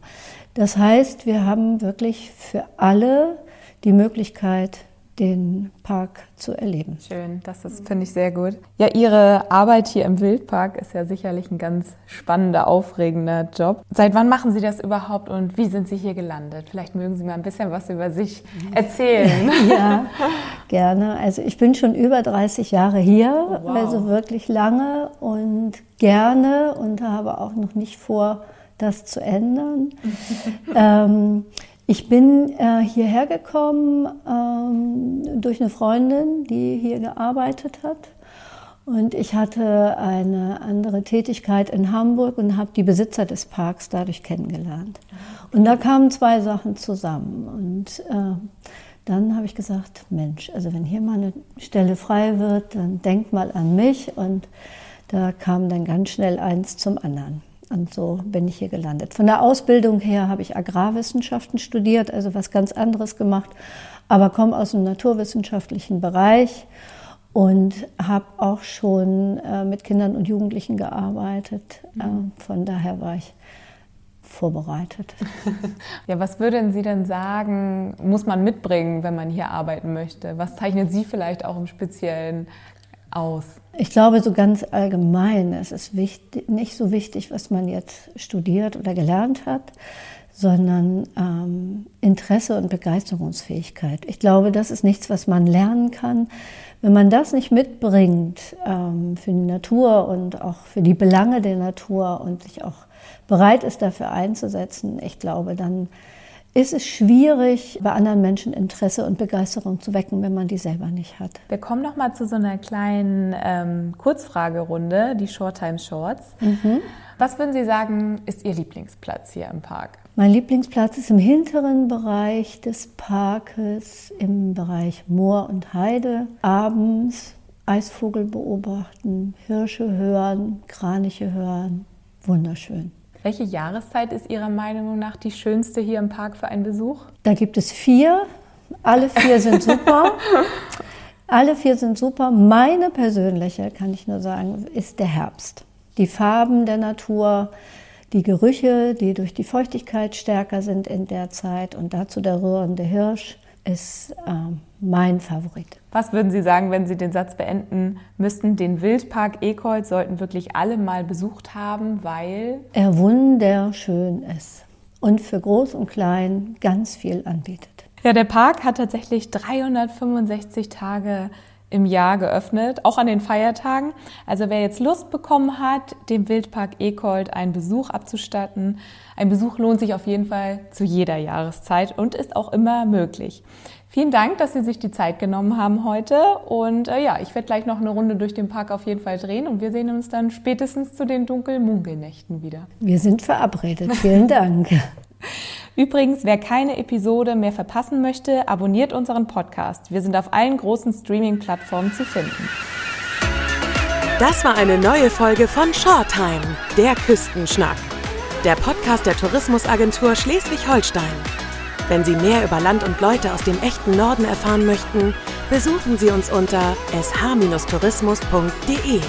Das 0.53 0.77
heißt, 0.77 1.25
wir 1.25 1.45
haben 1.45 1.81
wirklich 1.81 2.31
für 2.31 2.63
alle 2.77 3.39
die 3.83 3.91
Möglichkeit, 3.91 4.79
den 5.19 5.71
Park 5.81 6.27
zu 6.35 6.53
erleben. 6.53 6.97
Schön, 7.05 7.41
das 7.43 7.65
ist, 7.65 7.87
finde 7.87 8.03
ich 8.03 8.13
sehr 8.13 8.31
gut. 8.31 8.57
Ja, 8.77 8.89
Ihre 8.93 9.49
Arbeit 9.49 9.87
hier 9.87 10.05
im 10.05 10.19
Wildpark 10.19 10.77
ist 10.77 10.93
ja 10.93 11.05
sicherlich 11.05 11.49
ein 11.49 11.57
ganz 11.57 11.87
spannender, 12.05 12.67
aufregender 12.67 13.49
Job. 13.57 13.81
Seit 13.91 14.13
wann 14.13 14.29
machen 14.29 14.51
Sie 14.51 14.61
das 14.61 14.79
überhaupt 14.79 15.29
und 15.29 15.57
wie 15.57 15.65
sind 15.65 15.87
Sie 15.87 15.97
hier 15.97 16.13
gelandet? 16.13 16.69
Vielleicht 16.69 16.93
mögen 16.93 17.15
Sie 17.15 17.23
mal 17.23 17.33
ein 17.33 17.41
bisschen 17.41 17.71
was 17.71 17.89
über 17.89 18.11
sich 18.11 18.43
erzählen. 18.73 19.49
ja, 19.69 20.05
gerne. 20.67 21.17
Also 21.17 21.41
ich 21.41 21.57
bin 21.57 21.73
schon 21.73 21.95
über 21.95 22.21
30 22.21 22.69
Jahre 22.69 22.99
hier, 22.99 23.33
oh, 23.49 23.59
wow. 23.63 23.75
also 23.75 24.07
wirklich 24.07 24.47
lange 24.47 25.09
und 25.19 25.73
gerne 25.97 26.75
und 26.75 27.01
habe 27.01 27.39
auch 27.39 27.55
noch 27.55 27.73
nicht 27.73 27.97
vor, 27.97 28.43
das 28.77 29.05
zu 29.05 29.19
ändern. 29.19 29.89
ähm, 30.75 31.45
ich 31.87 32.09
bin 32.09 32.49
äh, 32.57 32.81
hierher 32.81 33.27
gekommen 33.27 34.07
ähm, 34.27 35.41
durch 35.41 35.61
eine 35.61 35.69
Freundin, 35.69 36.43
die 36.43 36.77
hier 36.77 36.99
gearbeitet 36.99 37.79
hat. 37.81 38.09
Und 38.85 39.13
ich 39.13 39.33
hatte 39.33 39.97
eine 39.97 40.61
andere 40.61 41.03
Tätigkeit 41.03 41.69
in 41.69 41.91
Hamburg 41.91 42.37
und 42.37 42.55
habe 42.55 42.69
die 42.75 42.83
Besitzer 42.83 43.25
des 43.25 43.45
Parks 43.45 43.89
dadurch 43.89 44.23
kennengelernt. 44.23 44.99
Und 45.51 45.65
da 45.65 45.75
kamen 45.75 46.11
zwei 46.11 46.41
Sachen 46.41 46.75
zusammen. 46.75 47.47
Und 47.47 47.99
äh, 48.09 48.35
dann 49.05 49.35
habe 49.35 49.45
ich 49.45 49.55
gesagt, 49.55 50.05
Mensch, 50.09 50.49
also 50.53 50.73
wenn 50.73 50.83
hier 50.83 51.01
mal 51.01 51.15
eine 51.15 51.33
Stelle 51.57 51.95
frei 51.95 52.39
wird, 52.39 52.75
dann 52.75 53.01
denk 53.01 53.31
mal 53.31 53.51
an 53.53 53.75
mich. 53.75 54.17
Und 54.17 54.47
da 55.07 55.31
kam 55.31 55.69
dann 55.69 55.85
ganz 55.85 56.09
schnell 56.09 56.39
eins 56.39 56.75
zum 56.75 56.97
anderen. 56.97 57.41
Und 57.69 57.93
so 57.93 58.19
bin 58.23 58.47
ich 58.47 58.57
hier 58.57 58.69
gelandet. 58.69 59.13
Von 59.13 59.25
der 59.25 59.41
Ausbildung 59.41 59.99
her 59.99 60.29
habe 60.29 60.41
ich 60.41 60.55
Agrarwissenschaften 60.55 61.59
studiert, 61.59 62.13
also 62.13 62.33
was 62.33 62.51
ganz 62.51 62.71
anderes 62.71 63.17
gemacht, 63.17 63.49
aber 64.07 64.29
komme 64.29 64.55
aus 64.55 64.71
dem 64.71 64.83
naturwissenschaftlichen 64.83 65.99
Bereich 65.99 66.65
und 67.33 67.87
habe 68.01 68.25
auch 68.37 68.61
schon 68.61 69.37
äh, 69.39 69.65
mit 69.65 69.83
Kindern 69.83 70.15
und 70.15 70.27
Jugendlichen 70.27 70.77
gearbeitet. 70.77 71.81
Mhm. 71.93 72.31
Äh, 72.37 72.41
von 72.41 72.65
daher 72.65 73.01
war 73.01 73.15
ich 73.15 73.33
vorbereitet. 74.21 75.13
Ja, 76.07 76.19
was 76.19 76.39
würden 76.39 76.71
Sie 76.71 76.81
denn 76.81 77.05
sagen, 77.05 77.93
muss 78.01 78.25
man 78.25 78.43
mitbringen, 78.43 79.03
wenn 79.03 79.15
man 79.15 79.29
hier 79.29 79.49
arbeiten 79.49 79.93
möchte? 79.93 80.37
Was 80.37 80.55
zeichnet 80.55 80.89
Sie 80.89 81.03
vielleicht 81.03 81.43
auch 81.43 81.57
im 81.57 81.67
Speziellen 81.67 82.47
aus? 83.17 83.45
Ich 83.77 83.91
glaube, 83.91 84.21
so 84.21 84.31
ganz 84.31 84.65
allgemein, 84.71 85.53
es 85.53 85.71
ist 85.71 85.95
wichtig, 85.95 86.49
nicht 86.49 86.75
so 86.75 86.91
wichtig, 86.91 87.31
was 87.31 87.51
man 87.51 87.67
jetzt 87.67 88.09
studiert 88.15 88.75
oder 88.75 88.93
gelernt 88.93 89.45
hat, 89.45 89.71
sondern 90.33 91.07
ähm, 91.17 91.87
Interesse 92.01 92.57
und 92.57 92.69
Begeisterungsfähigkeit. 92.69 94.05
Ich 94.05 94.19
glaube, 94.19 94.51
das 94.51 94.71
ist 94.71 94.83
nichts, 94.83 95.09
was 95.09 95.27
man 95.27 95.47
lernen 95.47 95.91
kann. 95.91 96.27
Wenn 96.81 96.93
man 96.93 97.09
das 97.09 97.33
nicht 97.33 97.51
mitbringt 97.51 98.55
ähm, 98.65 99.17
für 99.17 99.31
die 99.31 99.37
Natur 99.37 100.07
und 100.07 100.41
auch 100.41 100.57
für 100.57 100.81
die 100.83 100.93
Belange 100.93 101.41
der 101.41 101.55
Natur 101.55 102.21
und 102.21 102.43
sich 102.43 102.63
auch 102.63 102.85
bereit 103.27 103.63
ist, 103.63 103.81
dafür 103.81 104.11
einzusetzen, 104.11 104.99
ich 105.01 105.17
glaube, 105.17 105.55
dann 105.55 105.89
ist 106.57 106.73
es 106.73 106.87
schwierig, 106.87 107.77
bei 107.83 107.91
anderen 107.91 108.19
Menschen 108.19 108.51
Interesse 108.51 109.05
und 109.05 109.19
Begeisterung 109.19 109.79
zu 109.79 109.93
wecken, 109.93 110.23
wenn 110.23 110.33
man 110.33 110.47
die 110.47 110.57
selber 110.57 110.87
nicht 110.87 111.19
hat. 111.19 111.29
Wir 111.49 111.59
kommen 111.59 111.83
noch 111.83 111.97
mal 111.97 112.15
zu 112.15 112.25
so 112.25 112.35
einer 112.35 112.57
kleinen 112.57 113.35
ähm, 113.39 113.93
Kurzfragerunde, 113.95 115.15
die 115.15 115.27
Short 115.27 115.59
Time 115.59 115.77
Shorts. 115.77 116.35
Mhm. 116.39 116.79
Was 117.19 117.37
würden 117.37 117.53
Sie 117.53 117.63
sagen, 117.63 118.21
ist 118.25 118.43
Ihr 118.43 118.55
Lieblingsplatz 118.55 119.33
hier 119.33 119.51
im 119.53 119.61
Park? 119.61 119.99
Mein 120.15 120.31
Lieblingsplatz 120.31 120.97
ist 120.97 121.11
im 121.11 121.19
hinteren 121.19 121.87
Bereich 121.87 122.59
des 122.59 122.87
Parkes, 122.87 124.11
im 124.17 124.55
Bereich 124.55 125.03
Moor 125.07 125.47
und 125.49 125.75
Heide. 125.75 126.25
Abends 126.41 127.35
Eisvogel 127.67 128.23
beobachten, 128.25 129.35
Hirsche 129.45 129.91
hören, 129.91 130.63
Kraniche 130.65 131.33
hören. 131.33 131.85
Wunderschön. 132.23 132.91
Welche 133.27 133.43
Jahreszeit 133.43 134.13
ist 134.13 134.29
Ihrer 134.29 134.47
Meinung 134.47 134.97
nach 134.97 135.17
die 135.17 135.31
schönste 135.31 135.81
hier 135.81 135.99
im 135.99 136.07
Park 136.07 136.37
für 136.37 136.47
einen 136.47 136.63
Besuch? 136.63 137.01
Da 137.23 137.33
gibt 137.33 137.57
es 137.57 137.73
vier. 137.73 138.21
Alle 138.83 139.09
vier 139.09 139.41
sind 139.41 139.61
super. 139.61 140.13
Alle 141.27 141.57
vier 141.57 141.75
sind 141.75 141.97
super. 141.97 142.31
Meine 142.31 142.89
persönliche, 142.89 143.69
kann 143.69 143.93
ich 143.93 144.07
nur 144.07 144.21
sagen, 144.21 144.65
ist 144.73 144.99
der 144.99 145.07
Herbst. 145.07 145.65
Die 145.97 146.07
Farben 146.07 146.65
der 146.65 146.77
Natur, 146.77 147.51
die 148.13 148.23
Gerüche, 148.23 148.93
die 148.93 149.13
durch 149.13 149.33
die 149.33 149.43
Feuchtigkeit 149.43 150.15
stärker 150.15 150.61
sind 150.61 150.87
in 150.87 151.05
der 151.05 151.29
Zeit 151.29 151.75
und 151.75 151.93
dazu 151.93 152.21
der 152.21 152.41
rührende 152.41 152.83
Hirsch 152.83 153.37
ist 153.67 154.11
äh, 154.25 154.31
mein 154.79 155.19
Favorit. 155.19 155.79
Was 155.91 156.13
würden 156.13 156.31
Sie 156.31 156.41
sagen, 156.41 156.71
wenn 156.71 156.87
Sie 156.87 156.95
den 156.95 157.11
Satz 157.11 157.35
beenden 157.35 157.99
müssten? 158.17 158.55
Den 158.55 158.81
Wildpark 158.81 159.41
Ekold 159.41 159.85
sollten 159.85 160.19
wirklich 160.19 160.55
alle 160.55 160.77
mal 160.77 161.03
besucht 161.03 161.53
haben, 161.53 162.03
weil 162.03 162.59
er 162.73 162.97
wunderschön 162.97 164.23
ist 164.23 164.65
und 164.99 165.21
für 165.21 165.39
Groß 165.39 165.75
und 165.75 165.89
Klein 165.89 166.55
ganz 166.61 166.95
viel 166.95 167.23
anbietet. 167.25 167.85
Ja, 168.03 168.13
der 168.13 168.23
Park 168.23 168.63
hat 168.63 168.77
tatsächlich 168.77 169.31
365 169.31 170.69
Tage 170.69 171.29
im 171.69 171.85
Jahr 171.85 172.17
geöffnet, 172.17 172.79
auch 172.83 172.97
an 172.97 173.07
den 173.07 173.19
Feiertagen. 173.19 173.93
Also 174.25 174.49
wer 174.49 174.61
jetzt 174.61 174.79
Lust 174.79 175.11
bekommen 175.11 175.59
hat, 175.59 175.95
dem 176.09 176.29
Wildpark 176.29 176.79
Ekold 176.79 177.33
einen 177.33 177.51
Besuch 177.51 177.89
abzustatten, 177.89 178.79
ein 179.15 179.29
Besuch 179.29 179.57
lohnt 179.57 179.79
sich 179.79 179.93
auf 179.93 180.07
jeden 180.07 180.25
Fall 180.25 180.59
zu 180.71 180.83
jeder 180.83 181.17
Jahreszeit 181.17 181.97
und 181.97 182.15
ist 182.15 182.35
auch 182.35 182.53
immer 182.53 182.85
möglich. 182.85 183.43
Vielen 183.89 184.11
Dank, 184.11 184.37
dass 184.37 184.53
Sie 184.53 184.63
sich 184.63 184.79
die 184.79 184.91
Zeit 184.91 185.17
genommen 185.17 185.57
haben 185.57 185.83
heute. 185.83 186.21
Und 186.45 186.87
äh, 186.87 187.03
ja, 187.03 187.19
ich 187.21 187.33
werde 187.33 187.45
gleich 187.45 187.65
noch 187.65 187.79
eine 187.79 187.89
Runde 187.89 188.15
durch 188.15 188.33
den 188.33 188.49
Park 188.49 188.69
auf 188.69 188.85
jeden 188.85 188.99
Fall 188.99 189.17
drehen 189.17 189.47
und 189.47 189.61
wir 189.61 189.71
sehen 189.71 189.89
uns 189.89 190.09
dann 190.09 190.29
spätestens 190.29 190.93
zu 190.93 191.05
den 191.05 191.25
Dunkel-Munkelnächten 191.25 192.43
wieder. 192.43 192.67
Wir 192.79 192.99
sind 192.99 193.21
verabredet. 193.21 193.95
Vielen 193.95 194.27
Dank. 194.27 194.69
Übrigens, 195.77 196.23
wer 196.23 196.39
keine 196.39 196.77
Episode 196.77 197.35
mehr 197.35 197.51
verpassen 197.51 198.01
möchte, 198.01 198.47
abonniert 198.47 198.93
unseren 198.93 199.27
Podcast. 199.27 199.91
Wir 199.91 200.01
sind 200.01 200.15
auf 200.15 200.33
allen 200.33 200.57
großen 200.57 200.91
Streaming-Plattformen 200.91 201.93
zu 201.93 202.03
finden. 202.03 202.49
Das 204.17 204.43
war 204.43 204.57
eine 204.57 204.79
neue 204.79 205.11
Folge 205.11 205.47
von 205.47 205.71
Shorttime, 205.75 206.41
der 206.77 206.95
Küstenschnack. 206.95 207.77
Der 208.43 208.55
Podcast 208.55 209.05
der 209.05 209.15
Tourismusagentur 209.15 210.15
Schleswig-Holstein. 210.15 211.03
Wenn 211.89 212.03
Sie 212.03 212.15
mehr 212.15 212.43
über 212.43 212.59
Land 212.59 212.83
und 212.83 212.99
Leute 212.99 213.31
aus 213.31 213.43
dem 213.43 213.61
echten 213.61 213.95
Norden 213.95 214.25
erfahren 214.25 214.65
möchten, 214.65 215.13
besuchen 215.51 215.99
Sie 215.99 216.09
uns 216.09 216.31
unter 216.31 216.75
sh-tourismus.de. 216.91 219.01